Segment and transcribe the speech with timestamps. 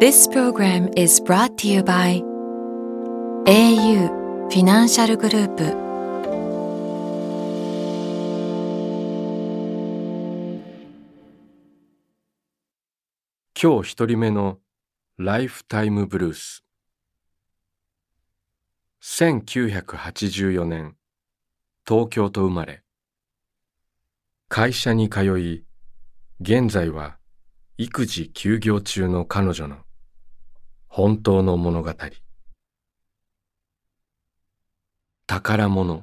[0.00, 2.22] This program is brought to you by
[3.44, 5.64] au フィナンシャルグループ
[13.62, 14.56] 今日一人目の
[15.18, 16.64] ライフタイムブルース
[19.02, 20.96] 1984年
[21.86, 22.82] 東京と生まれ
[24.48, 25.66] 会社に通い
[26.40, 27.18] 現在は
[27.76, 29.76] 育児休業中の彼女の
[30.92, 31.94] 本当の物語。
[35.28, 36.02] 宝物。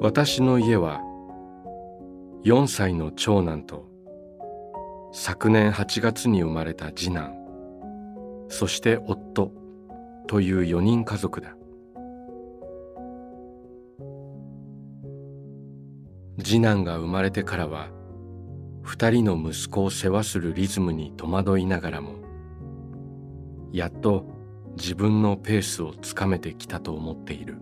[0.00, 1.00] 私の家は
[2.44, 3.88] 4歳の長男と
[5.12, 7.34] 昨年8月に生まれた次男
[8.48, 9.50] そして夫
[10.28, 11.55] という4人家族だ。
[16.38, 17.88] 次男が生まれてからは
[18.84, 22.16] 2人の息子を世話するリズムに戸惑いながらも
[23.72, 24.26] やっと
[24.76, 27.56] 自分のペースをつかめてきたと思っている。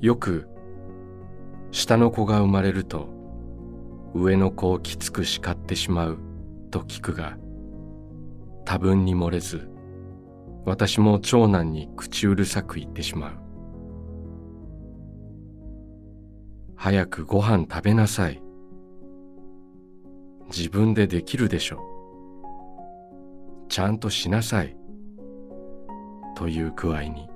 [0.00, 0.48] よく
[1.70, 3.08] 下の子が生まれると
[4.14, 6.18] 上の子をきつく叱ってしまう
[6.72, 7.38] と聞くが
[8.64, 9.70] 多分に漏れず
[10.64, 13.51] 私も長男に口うるさく言ってしまう。
[16.84, 18.42] 早くご飯食べなさい。
[20.48, 21.78] 自分でできるでしょ。
[23.68, 24.76] ちゃんとしなさい。
[26.34, 27.28] という具合に。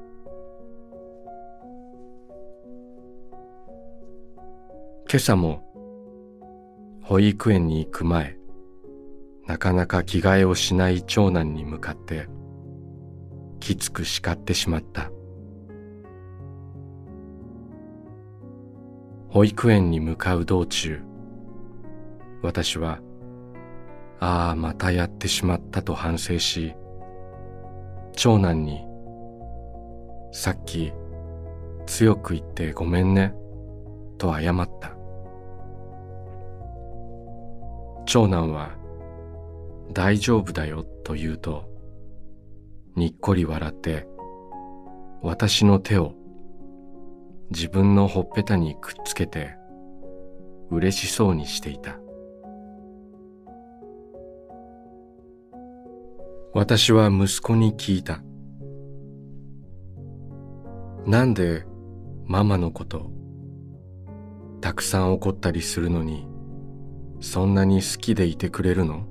[5.08, 5.62] 今朝も
[7.04, 8.36] 保育園に行く前
[9.46, 12.26] なかなか着替えをしない長男に向かって
[13.60, 15.12] きつく叱ってしまった。
[19.36, 21.02] 保育園に向かう道中
[22.40, 23.00] 私は
[24.18, 26.74] ああまたやってしまったと反省し
[28.14, 28.80] 長男に
[30.32, 30.90] さっき
[31.84, 33.34] 強く言ってごめんね
[34.16, 34.96] と謝った。
[38.06, 38.70] 長男は
[39.92, 41.68] 大丈夫だよと言うと
[42.94, 44.08] にっこり笑って
[45.20, 46.14] 私の手を
[47.50, 49.56] 自分のほっぺたにくっつけて
[50.70, 51.98] 嬉しそうにしていた。
[56.52, 58.22] 私は息子に聞いた。
[61.06, 61.64] なんで
[62.24, 63.10] ママのこと
[64.60, 66.26] たくさん怒ったりするのに
[67.20, 69.06] そんなに好きでいてくれるの？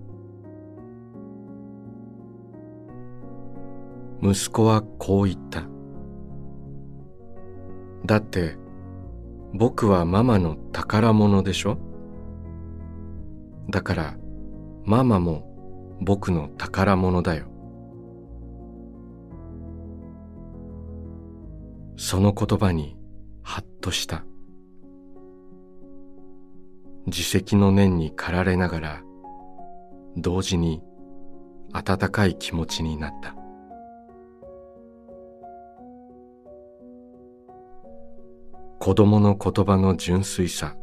[4.22, 5.64] 息子はこう言った。
[8.06, 8.56] だって
[9.54, 11.78] 僕はママの宝物でしょ？
[13.70, 14.18] だから
[14.84, 17.48] ママも僕の宝物だよ。
[21.98, 22.98] その言葉に
[23.42, 24.26] ハッとした。
[27.08, 29.04] 自責の念に駆られながら
[30.18, 30.82] 同時に
[31.72, 33.36] 温かい気持ちになった。
[38.86, 40.76] 子供の言葉の純粋さ。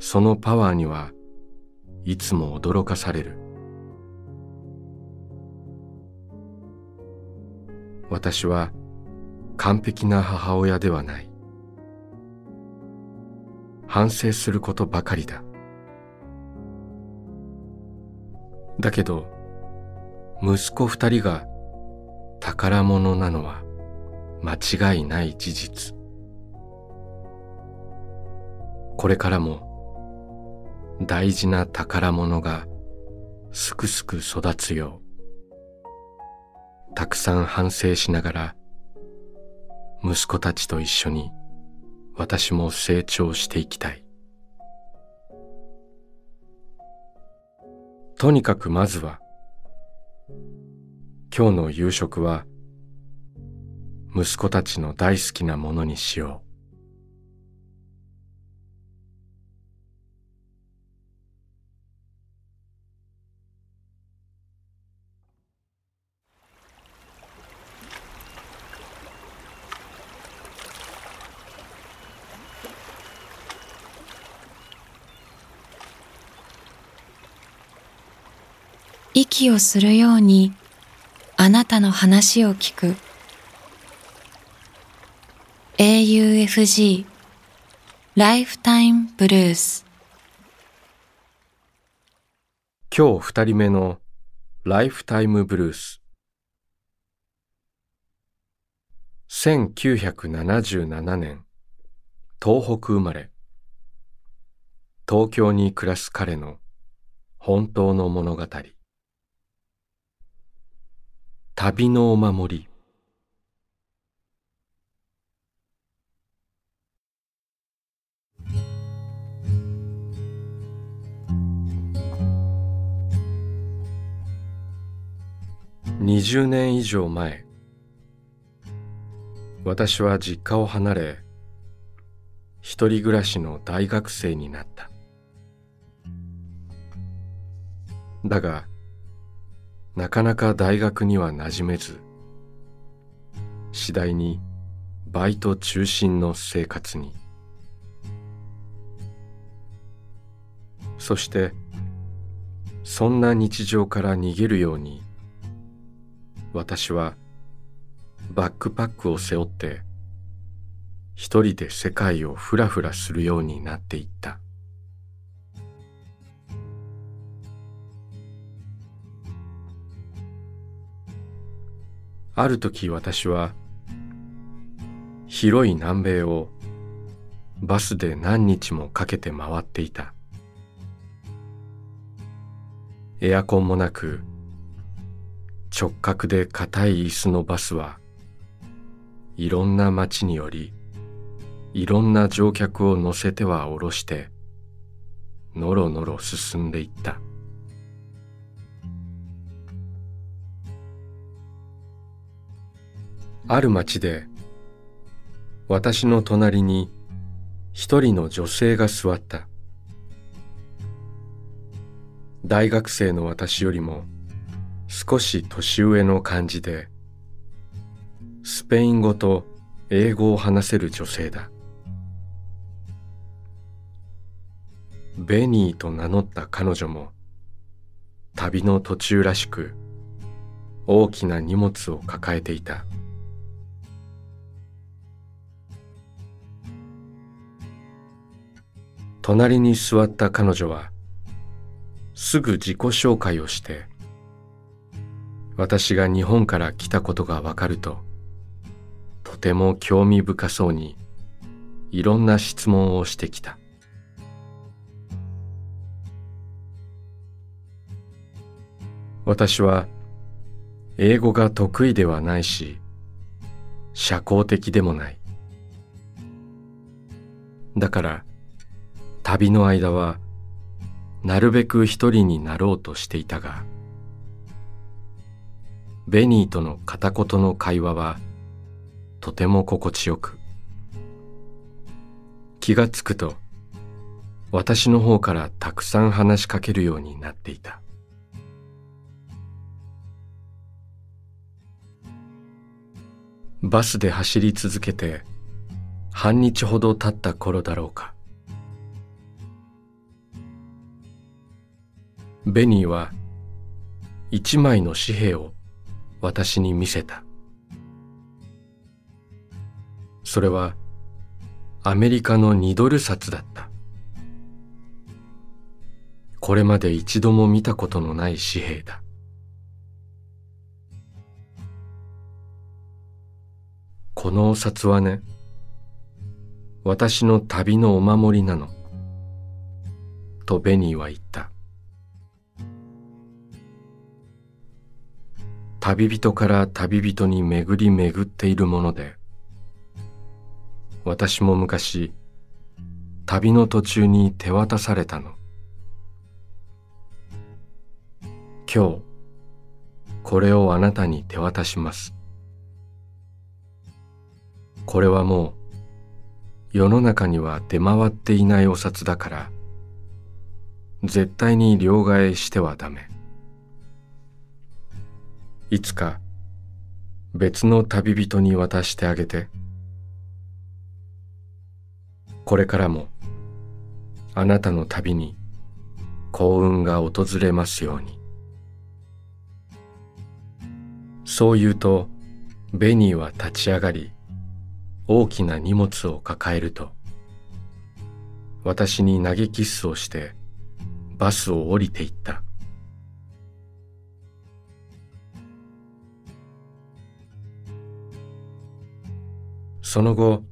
[0.00, 1.12] そのパワーには
[2.04, 3.38] いつも驚かされる。
[8.10, 8.70] 私は
[9.56, 11.30] 完璧な母親ではない。
[13.86, 15.42] 反省することばかりだ。
[18.78, 19.26] だけど
[20.42, 21.46] 息子二人が
[22.40, 23.62] 宝物なのは
[24.42, 25.97] 間違いない事実。
[28.98, 32.66] これからも大事な宝物が
[33.52, 35.00] すくすく育つよ
[36.90, 38.56] うたくさん反省しながら
[40.02, 41.30] 息子たちと一緒に
[42.16, 44.04] 私も成長していきたい
[48.18, 49.20] とにかくまずは
[51.32, 52.46] 今日の夕食は
[54.12, 56.47] 息子たちの大好きなものにしよう。
[79.38, 80.52] 息をするように
[81.36, 82.96] あなたの話を聞く。
[85.76, 87.06] AUFG
[88.16, 89.86] ライフタイムブルース
[92.92, 94.00] 今日二人目の
[94.64, 96.02] ライフタイムブルース
[99.28, 101.44] 1977年
[102.42, 103.30] 東北生まれ。
[105.08, 106.58] 東京に暮らす彼の
[107.38, 108.44] 本当の物語。
[111.60, 112.68] 旅のお守り。
[126.00, 127.44] 20年以上前
[129.64, 131.18] 私は実家を離れ
[132.60, 134.92] 一人暮らしの大学生になった。
[138.24, 138.67] だが
[139.98, 141.98] なかなか大学には馴染めず
[143.72, 144.40] 次第に
[145.08, 147.12] バイト中心の生活に。
[150.98, 151.52] そして
[152.84, 155.02] そんな日常から逃げるように
[156.52, 157.16] 私は
[158.30, 159.80] バックパックを背負って
[161.16, 164.38] 一人で世界をふらふらするようになっていった。
[172.40, 173.52] ある時私は
[175.26, 176.50] 広い南米を
[177.60, 180.14] バスで何日もかけて回っていた。
[183.20, 184.20] エアコンもなく
[185.76, 187.98] 直角で硬い椅子のバスは
[189.36, 190.72] いろんな街により
[191.74, 194.28] いろんな乗客を乗せては降ろして
[195.56, 197.18] のろのろ進んでいった。
[203.50, 204.26] ある町で
[205.68, 206.92] 私の隣に
[207.72, 209.48] 一人の女性が座った。
[212.44, 214.04] 大学生の私よりも
[214.86, 216.88] 少し年上の感じで
[218.42, 219.46] スペイン語と
[219.88, 221.50] 英語を話せる女性だ。
[225.16, 227.12] ベニーと名乗った彼女も
[228.36, 229.72] 旅の途中らしく
[230.86, 232.84] 大きな荷物を抱えていた。
[239.28, 240.90] 隣に座った彼女は
[242.14, 243.84] すぐ自己紹介をして
[245.54, 247.98] 私が日本から来たことがわかると
[249.24, 250.96] とても興味深そうに
[251.90, 253.58] いろんな質問をしてきた。
[259.26, 259.86] 私は
[260.96, 262.78] 英語が得意ではないし
[263.92, 265.18] 社交的でもない。
[267.76, 268.24] だから
[269.30, 270.16] 旅の間は
[271.22, 273.62] なるべく一人になろうとしていたが
[276.06, 278.18] ベニーとの片言の会話は
[279.20, 280.38] とても心地よく。
[282.60, 283.34] 気がつくと
[284.50, 287.82] 私の方からたくさん話しかけるようになっていた。
[293.62, 295.22] バスで走り続けて
[296.14, 298.14] 半日ほど経った頃だろうか。
[302.50, 303.12] ベニーは
[304.30, 305.52] 一枚の紙幣を
[306.22, 307.22] 私に見せた。
[310.24, 310.74] それは
[311.82, 313.68] アメリカの2ドル札だった。
[316.40, 319.02] これまで一度も見たことのない紙幣だ。
[324.14, 325.20] このお札はね
[326.82, 328.70] 私の旅のお守りなの。
[330.46, 331.50] とベニーは言った。
[335.80, 339.14] 旅人から旅人に巡り巡っているもので
[341.04, 342.12] 私も昔
[343.26, 345.32] 旅の途中に手渡されたの。
[348.72, 348.98] 今日
[350.22, 352.14] これをあなたに手渡します。
[354.84, 355.54] これはも
[356.74, 359.50] う世の中には出回っていないお札だから
[361.04, 363.08] 絶対に両替してはダメ。
[365.70, 366.18] いつか
[367.34, 369.48] 別の旅人に渡してあげて。
[372.46, 373.08] これからも
[374.34, 375.36] あなたの旅に
[376.32, 378.18] 幸運が訪れますように。
[381.26, 382.08] そう言うと
[382.72, 384.12] ベニーは立ち上がり
[385.06, 386.92] 大きな荷物を抱えると
[388.64, 390.32] 私に投げキッスをして
[391.18, 392.42] バスを降りていった。
[399.82, 400.44] その後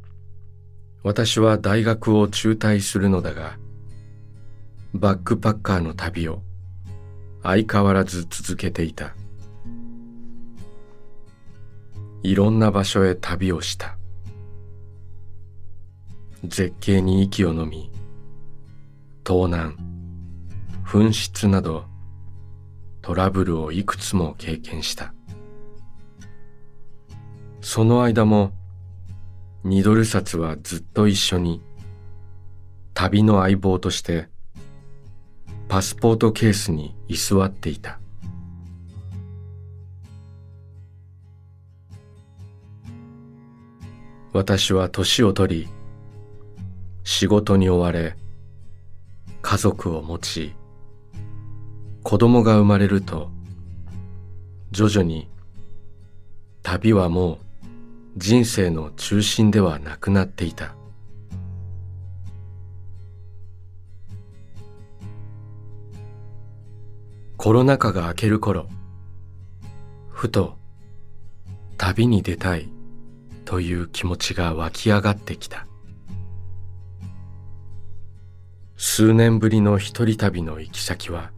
[1.03, 3.59] 私は大学を中退するのだが
[4.93, 6.43] バックパッカーの旅を
[7.43, 9.15] 相変わらず続けていた。
[12.23, 13.97] いろんな場所へ旅をした。
[16.43, 17.93] 絶景に息をのみ
[19.23, 19.77] 盗難
[20.85, 21.85] 紛失など
[23.01, 25.15] トラブルをいくつも経験した。
[27.61, 28.53] その間も
[29.67, 31.61] ニドル札はずっと一緒に
[32.95, 34.29] 旅の相棒として
[35.67, 37.99] パスポートケースに居座っていた。
[44.33, 45.69] 私は年を取り
[47.03, 48.15] 仕事に追われ
[49.43, 50.55] 家族を持ち
[52.05, 53.31] 子供が生まれると
[54.71, 55.29] 徐々に
[56.63, 57.46] 旅はもう
[58.17, 60.75] 人生の中心ではなくなっていた。
[67.37, 68.69] コロナ禍が明ける頃
[70.09, 70.57] ふと
[71.77, 72.71] 旅に出たい
[73.45, 75.67] という気持ちが湧き上がってきた。
[78.79, 81.33] 数年ぶりの一人旅の行き先は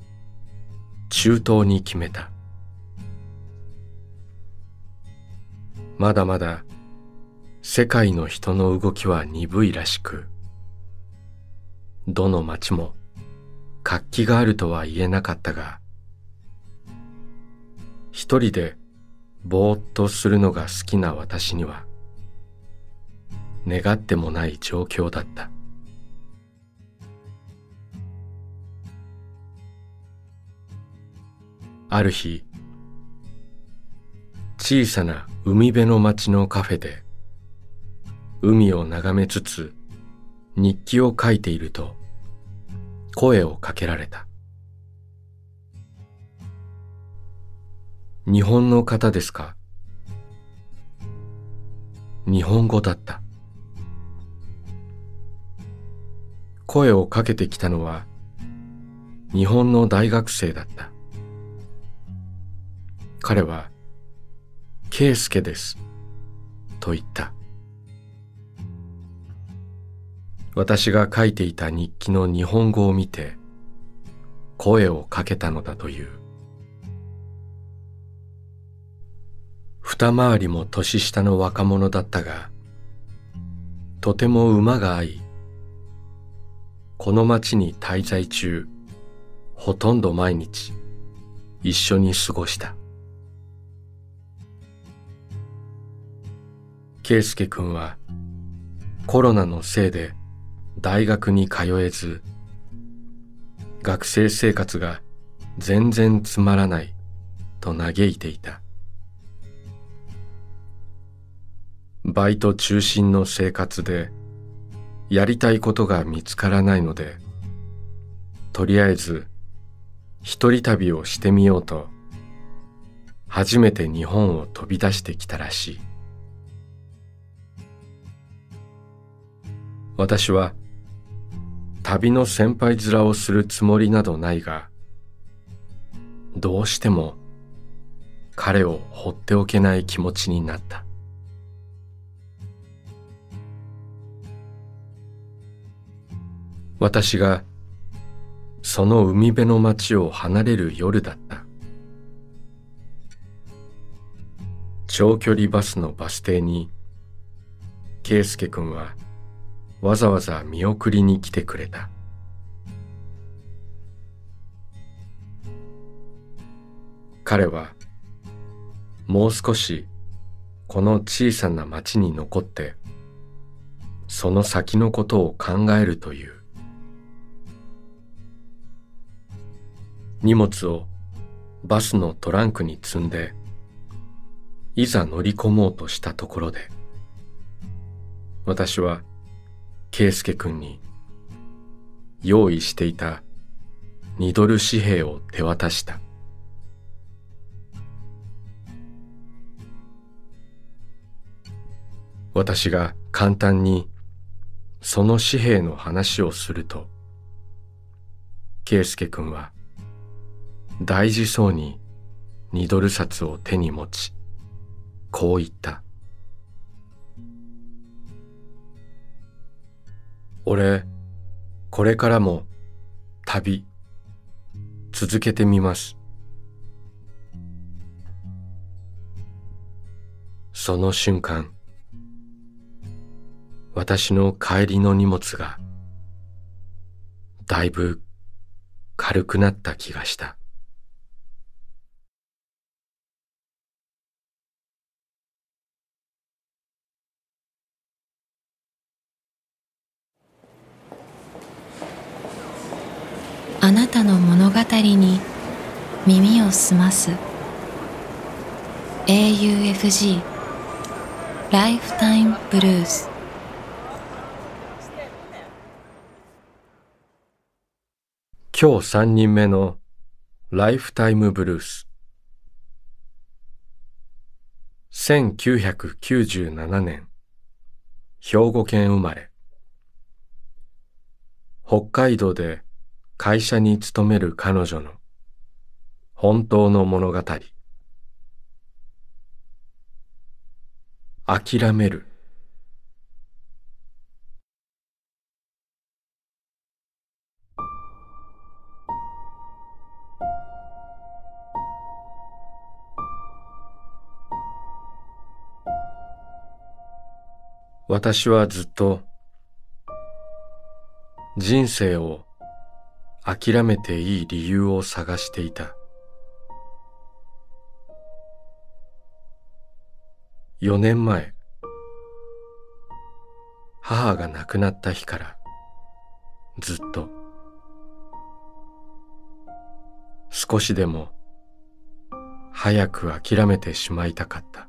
[1.11, 2.31] 中東に決めた。
[5.99, 6.65] まだまだ
[7.61, 10.27] 世界の人の動きは鈍いらしく
[12.07, 12.95] どの町も
[13.83, 15.81] 活気があるとは言えなかったが
[18.13, 18.77] 一人で
[19.45, 21.85] ぼーっとするのが好きな私には
[23.67, 25.51] 願ってもない状況だった。
[31.91, 32.45] ある日
[34.59, 37.03] 小さな海辺の町のカフェで
[38.43, 39.73] 海を眺めつつ
[40.57, 41.97] 日記を書いていると
[43.15, 44.27] 声をかけられた。
[48.27, 49.57] 日本の方ですか？
[52.27, 53.23] 日本語だった。
[56.67, 58.05] 声をかけてきたのは
[59.33, 60.91] 日本の大学生だった。
[63.23, 63.71] 彼は
[64.91, 65.79] 「圭介です」
[66.81, 67.33] と言った。
[70.55, 73.37] 私が書いていた日記の日本語を見て
[74.57, 76.09] 声をかけたのだという。
[79.81, 82.51] 二回りも年下の若者だったが
[84.01, 85.23] とても馬が合い
[86.99, 88.69] この町に滞在中
[89.55, 90.73] ほとんど毎日
[91.63, 92.78] 一緒に過ごした。
[97.09, 97.97] 圭介君は
[99.07, 100.13] コロナのせいで
[100.79, 102.23] 大学に通えず
[103.83, 105.01] 学生生活が
[105.57, 106.95] 全然つまらない
[107.61, 108.61] と嘆いていた。
[112.05, 114.11] バイト中心の生活で
[115.09, 117.17] やりたいことが見つからないので
[118.53, 119.27] とりあえず
[120.21, 121.89] 一人旅をしてみようと
[123.29, 125.89] 初めて日本を飛び出してきたらしい。
[129.99, 130.55] 私は
[131.83, 134.69] 旅の先輩面をするつもりなどないが
[136.37, 137.17] どうしても
[138.37, 140.85] 彼を放っておけない気持ちになった。
[146.79, 147.43] 私が
[148.63, 151.45] その海辺の町を離れる夜だった。
[154.87, 156.71] 長距離バスのバス停に
[158.05, 158.95] 圭介君は
[159.81, 161.89] わざわざ見送りに来てくれた。
[167.25, 167.75] 彼は
[169.07, 169.87] もう少し
[170.67, 172.75] この小さな町に残って
[174.07, 176.39] その先のことを考えるという。
[180.23, 180.87] 荷物を
[181.65, 183.35] バスのトランクに積んで
[184.75, 186.69] いざ乗り込もうとしたところで
[188.45, 189.03] 私は
[189.91, 190.81] 圭介君に
[192.23, 193.23] 用意していた
[194.19, 196.01] 2ドル紙幣を手渡した。
[202.35, 203.89] 私が簡単に
[204.81, 206.87] その紙幣の話をすると
[208.65, 209.51] 圭介君は
[210.83, 211.81] 大事そうに
[212.53, 214.15] 2ドル札を手に持ち
[215.11, 215.83] こう言った。
[220.51, 220.87] 俺
[221.69, 222.47] これからも
[223.27, 223.67] 旅
[224.93, 225.99] 続けてみます。
[230.55, 231.53] その瞬間
[233.75, 235.59] 私の帰りの荷物が
[237.47, 238.01] だいぶ
[238.97, 240.39] 軽くなった気がした。
[253.61, 255.21] あなたの物語に
[256.07, 257.11] 耳を澄ます。
[259.07, 260.21] AUFG
[261.51, 263.09] ライフタイムブルース
[268.61, 269.79] 今日三人目の
[270.51, 271.89] ライフタイムブルース
[274.93, 277.09] 1997年。
[278.21, 279.31] 兵庫県生まれ。
[281.65, 282.63] 北海道で
[283.21, 284.93] 会社に勤める彼女の
[286.15, 287.25] 本当の物語。
[291.27, 292.07] 諦める。
[307.89, 309.01] 私はずっと
[311.37, 312.28] 人生を
[313.31, 315.77] 諦めていい理由を探していた。
[320.63, 321.35] 4年前
[323.83, 325.37] 母が亡くなった日から
[326.59, 327.11] ずっと
[330.31, 331.11] 少しでも
[332.53, 334.68] 早く諦めてしまいたかった。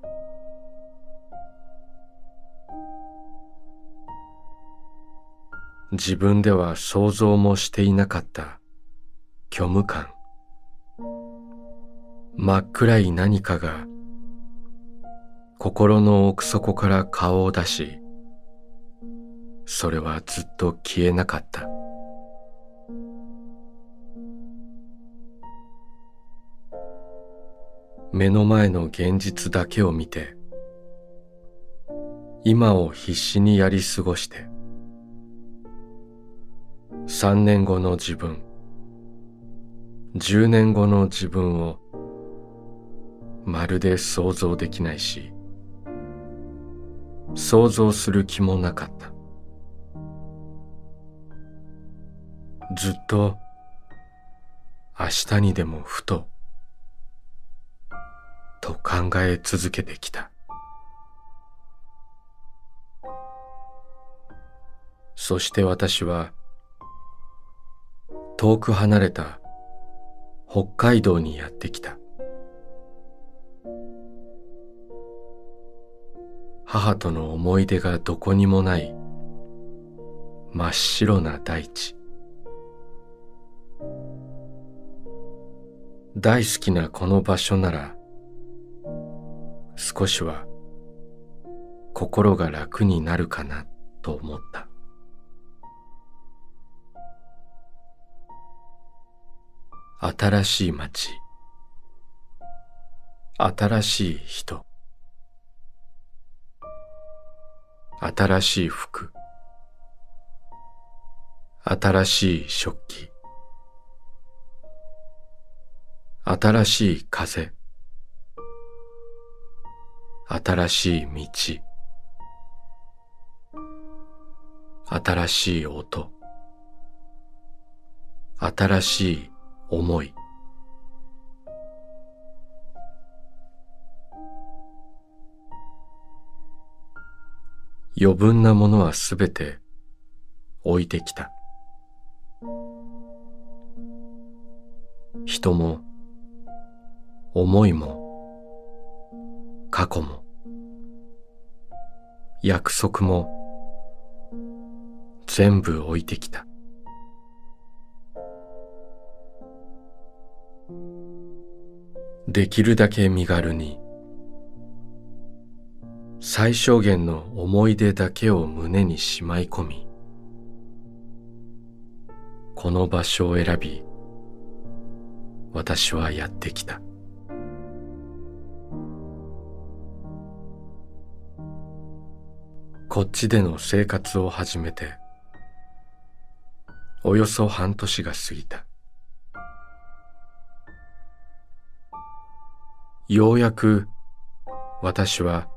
[5.91, 8.59] 自分では想像もしていなかった。
[9.51, 10.09] 虚無感。
[12.37, 13.85] 真っ暗い何かが
[15.57, 17.99] 心の奥底から顔を出し
[19.65, 21.67] それはずっと消えなかった。
[28.13, 30.35] 目の前の現実だけを見て
[32.43, 34.47] 今を必死にやり過ごして
[37.09, 38.39] 3年後の自分。
[40.15, 41.79] 10年後の自分を
[43.45, 45.31] まるで想像できないし
[47.33, 49.11] 想像する気もなかった。
[52.75, 53.39] ずっと
[54.99, 56.27] 明日にでもふと
[58.61, 60.29] と考え続けてきた。
[65.15, 66.33] そして私は
[68.39, 69.41] 遠く離れた
[70.49, 71.97] 北海道にやってきた。
[76.63, 78.95] 母との思い出がどこにもない
[80.53, 81.97] 真っ白な大地。
[86.15, 87.97] 大好きなこの場所なら
[89.75, 90.45] 少しは
[91.93, 93.65] 心が楽になるかな
[94.01, 94.68] と思った。
[100.01, 101.09] 新しい街。
[103.37, 104.65] 新しい人。
[107.99, 109.11] 新しい服。
[111.65, 113.11] 新しい食器。
[116.23, 117.51] 新しい風。
[120.29, 121.59] 新しい道。
[124.85, 126.09] 新しい音。
[128.37, 129.31] 新しい
[129.69, 130.13] 思い
[138.01, 139.59] 余分なものはすべて
[140.63, 141.31] 置いてきた。
[145.25, 145.81] 人も
[147.33, 148.07] 思いも
[149.69, 150.23] 過去も
[152.41, 153.35] 約束も
[155.27, 156.45] 全部置いてきた。
[162.31, 163.79] できるだけ身軽に。
[166.21, 169.87] 最小限の思い出だけを胸にしまい込み
[172.55, 173.81] この場所を選び
[175.53, 176.81] 私はやってきた。
[182.89, 184.93] こっちでの生活を始めて
[187.03, 188.68] およそ半年が過ぎた。
[193.11, 193.87] ようやく
[194.83, 195.47] 私は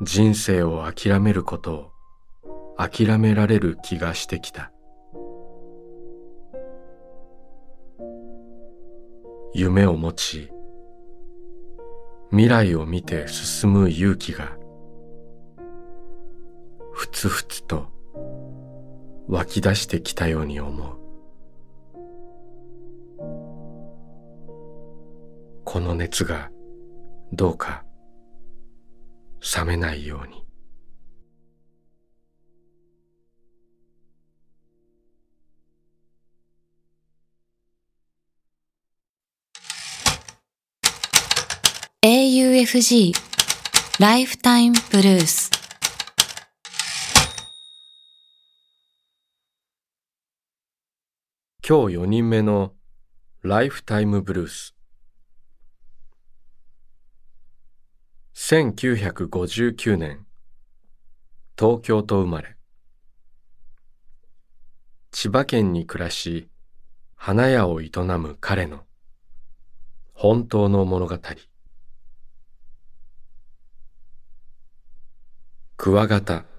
[0.00, 1.92] 人生を諦めることを
[2.78, 4.72] 諦められる気がしてきた。
[9.52, 10.50] 夢を持ち
[12.30, 14.56] 未来を見て進む勇気が
[16.92, 17.88] ふつふつと
[19.28, 20.99] 湧き出してきたように思う。
[25.72, 26.50] この熱が
[27.32, 27.84] どうか
[29.56, 30.44] 冷めないように
[42.02, 43.12] 「AUFG
[44.00, 45.52] ライフタイムブルース」
[51.64, 52.74] 今日4人目の
[53.42, 54.74] ライフタイムブルース
[58.42, 60.26] 1959年。
[61.56, 62.56] 東京と生まれ。
[65.12, 66.48] 千葉県に暮らし
[67.14, 68.80] 花屋を営む彼の
[70.14, 71.18] 本当の物語。
[75.76, 76.49] クワガタ。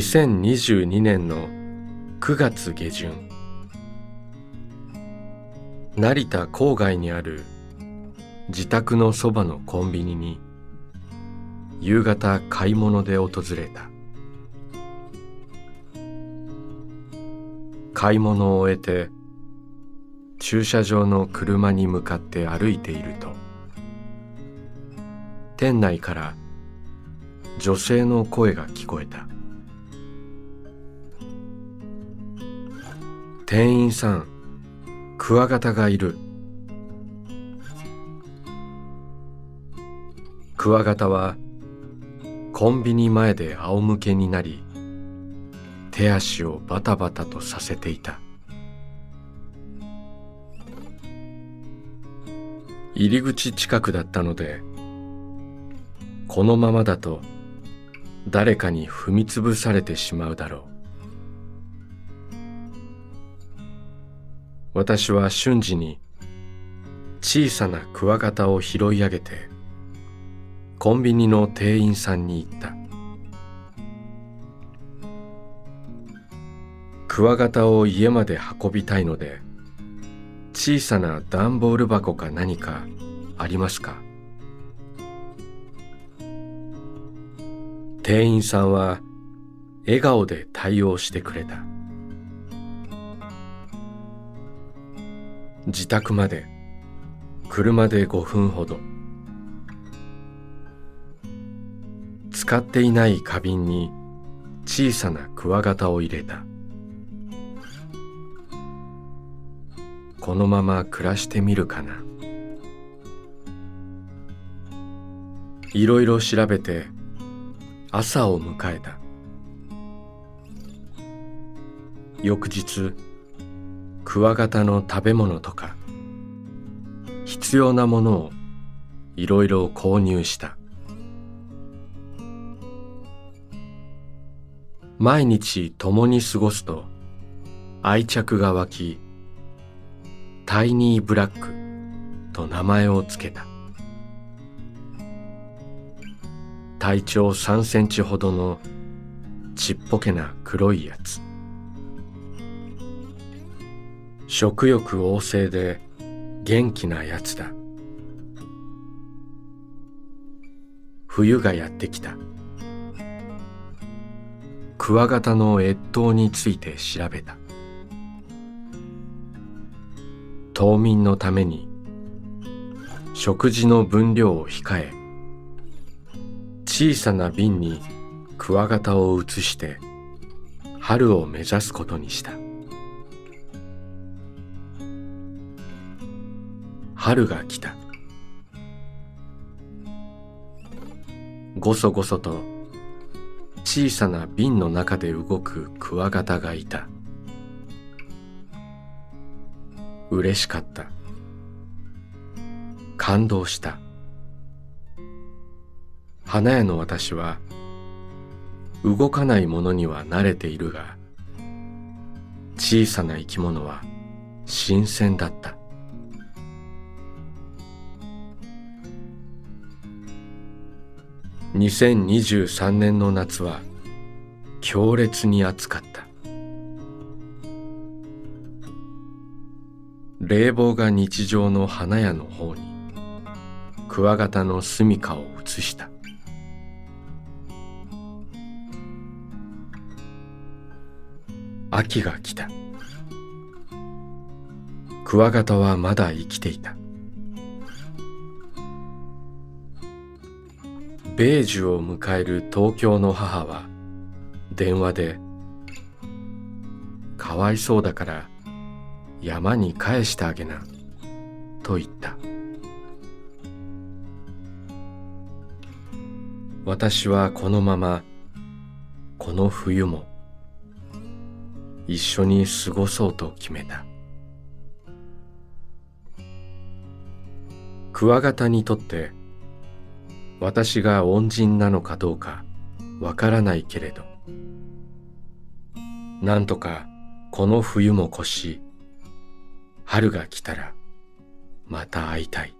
[0.00, 1.46] 2022年の
[2.20, 3.28] 9月下旬
[5.94, 7.44] 成田郊外にある
[8.48, 10.40] 自宅のそばのコンビニに
[11.82, 13.90] 夕方買い物で訪れた。
[17.92, 19.10] 買い物を終えて
[20.38, 23.34] 駐車場の車に向かって歩いていると
[25.58, 26.34] 店内から
[27.58, 29.26] 女性の声が聞こえた。
[33.50, 36.16] 店員さんクワガタがいる。
[40.56, 41.36] クワガタは
[42.52, 44.62] コンビニ前で仰向けになり
[45.90, 48.20] 手足をバタバタとさせていた。
[52.94, 54.62] 入り口近くだったので
[56.28, 57.20] このままだと
[58.28, 60.69] 誰かに踏みつぶされてしまうだろう。
[64.72, 65.98] 私は瞬時に
[67.20, 69.48] 小さなクワガタを拾い上げて
[70.78, 72.74] コンビニの店員さんに言った。
[77.08, 79.40] クワガタを家まで運びたいので
[80.54, 82.82] 小さな段ボール箱か何か
[83.36, 83.96] ありますか？
[88.02, 89.00] 店員さんは
[89.84, 91.64] 笑顔で対応してくれた。
[95.70, 96.46] 自宅まで
[97.48, 98.78] 車で5分ほど。
[102.32, 103.90] 使っていない花瓶に
[104.66, 106.44] 小さなクワガタを入れた。
[110.20, 112.02] このまま暮らしてみるかな。
[115.72, 116.86] いろいろ調べて
[117.92, 118.98] 朝を迎えた。
[122.22, 122.92] 翌日
[124.04, 125.76] クワガタの食べ物とか
[127.24, 128.30] 必要なものを
[129.16, 130.56] いろいろ購入した。
[134.98, 136.84] 毎日共に過ごすと
[137.82, 138.98] 愛着が湧き
[140.44, 143.46] タイニーブラックと名前をつけた。
[146.78, 148.58] 体長3センチほどの
[149.54, 151.20] ちっぽけな黒いやつ。
[154.32, 155.80] 食欲旺盛で
[156.44, 157.50] 元気なやつだ。
[161.08, 162.16] 冬がやってきた。
[164.78, 167.38] クワガタの越冬について調べた。
[170.54, 171.68] 冬眠のために
[173.14, 174.92] 食事の分量を控え
[176.66, 177.82] 小さな瓶に
[178.38, 179.78] クワガタを移して
[180.78, 182.49] 春を目指すことにした。
[187.00, 187.74] 春が来た。
[191.58, 192.42] ごそごそと
[193.64, 196.88] 小さな瓶の中で動くクワガタがいた。
[200.10, 200.90] 嬉しかった。
[202.98, 203.78] 感動した。
[206.26, 207.38] 花屋の私は
[208.84, 210.96] 動かないものには慣れているが
[212.58, 213.80] 小さな生き物は
[214.44, 215.59] 新鮮だった。
[221.60, 223.60] 2023年の夏は
[224.62, 226.06] 強烈に暑かった。
[230.20, 232.62] 冷房が日常の花屋の方に
[233.88, 235.90] クワガタの住処を移した。
[241.70, 242.48] 秋が来た。
[245.04, 246.79] クワガタはまだ生きていた。
[251.20, 253.68] 米寿を迎える東京の母は
[254.54, 255.18] 電話で
[257.18, 258.30] 「かわいそうだから
[259.20, 260.62] 山に返してあげな」
[261.62, 262.16] と言った。
[266.64, 268.02] 私はこのまま
[269.18, 270.06] この冬も
[271.86, 273.84] 一緒に過ごそうと決めた。
[277.92, 279.19] クワガタにとって
[280.40, 282.44] 私が恩人なのかどうか
[283.00, 284.04] わからないけれど。
[286.22, 286.86] なんとか
[287.30, 288.60] この冬も越し
[289.84, 290.74] 春が来たら
[291.66, 292.59] また会いたい。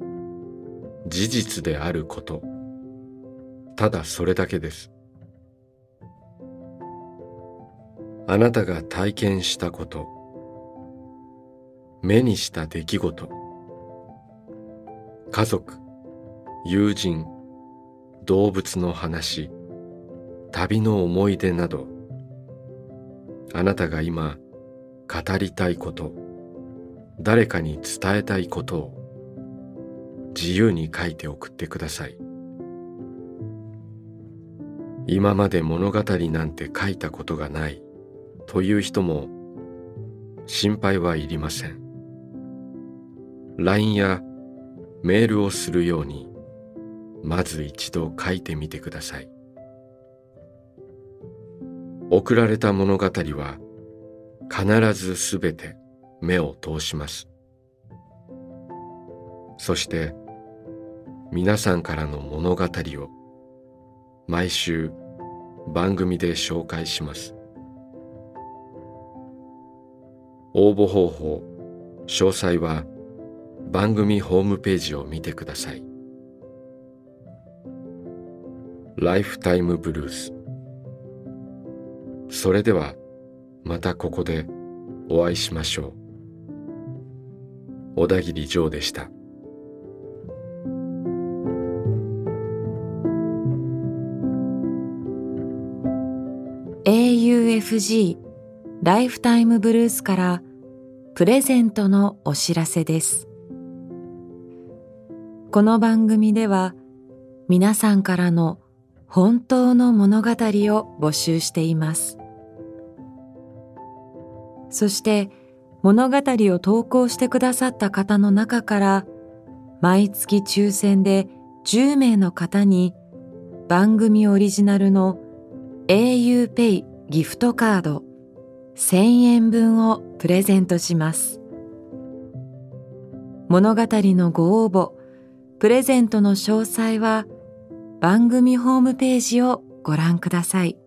[1.07, 2.41] 事実であること。
[3.75, 4.91] ただそれだけです。
[8.27, 10.07] あなたが体験したこと。
[12.03, 13.29] 目にした出来事。
[15.31, 15.73] 家族
[16.65, 17.25] 友人
[18.25, 19.49] 動物の話
[20.51, 21.87] 旅の思い出など。
[23.53, 24.37] あなたが今
[25.07, 26.13] 語りたいこと。
[27.19, 29.00] 誰かに伝えたいことを。
[30.35, 32.17] 自由に書いて送ってください。
[35.07, 37.81] 今まで物語なんて書いたことがない
[38.47, 39.27] という人も
[40.45, 41.81] 心配はいりません。
[43.57, 44.21] LINE や
[45.03, 46.29] メールをするように
[47.23, 49.29] まず一度書いてみてください。
[52.09, 53.57] 送られた物語は
[54.49, 55.77] 必ずすべて
[56.21, 57.27] 目を通します。
[59.57, 60.13] そして
[61.33, 63.09] 皆さんからの物語を
[64.27, 64.91] 毎週
[65.73, 67.33] 番組で紹介します。
[70.53, 71.41] 応募方法
[72.05, 72.83] 詳細は
[73.71, 75.81] 番組ホームページを見てください。
[78.97, 80.33] ライフタイムブルース
[82.29, 82.93] それでは
[83.63, 84.45] またここで
[85.09, 85.93] お会いしましょ
[87.95, 88.01] う。
[88.01, 89.09] 小田切ジョーでした。
[97.31, 98.17] UFG
[98.83, 100.41] ライフタイムブルースから
[101.15, 103.29] プレゼントのお知らせです。
[105.49, 106.75] この番組では
[107.47, 108.59] 皆さんからの
[109.07, 112.17] 本当の物語を募集しています。
[114.69, 115.29] そして
[115.83, 119.05] 物語を投稿してくださった方の中から
[119.79, 121.29] 毎月抽選で
[121.65, 122.93] 10名の方に
[123.69, 125.17] 番組オリジナルの
[125.87, 128.03] auPay ギフトカード
[128.77, 131.41] 1000円分をプレゼントします。
[133.49, 134.93] 物語のご応募、
[135.59, 137.25] プレゼントの詳細は
[137.99, 140.77] 番組ホームページをご覧ください。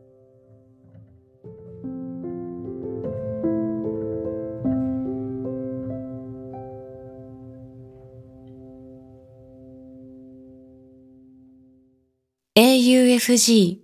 [12.56, 13.83] AUFG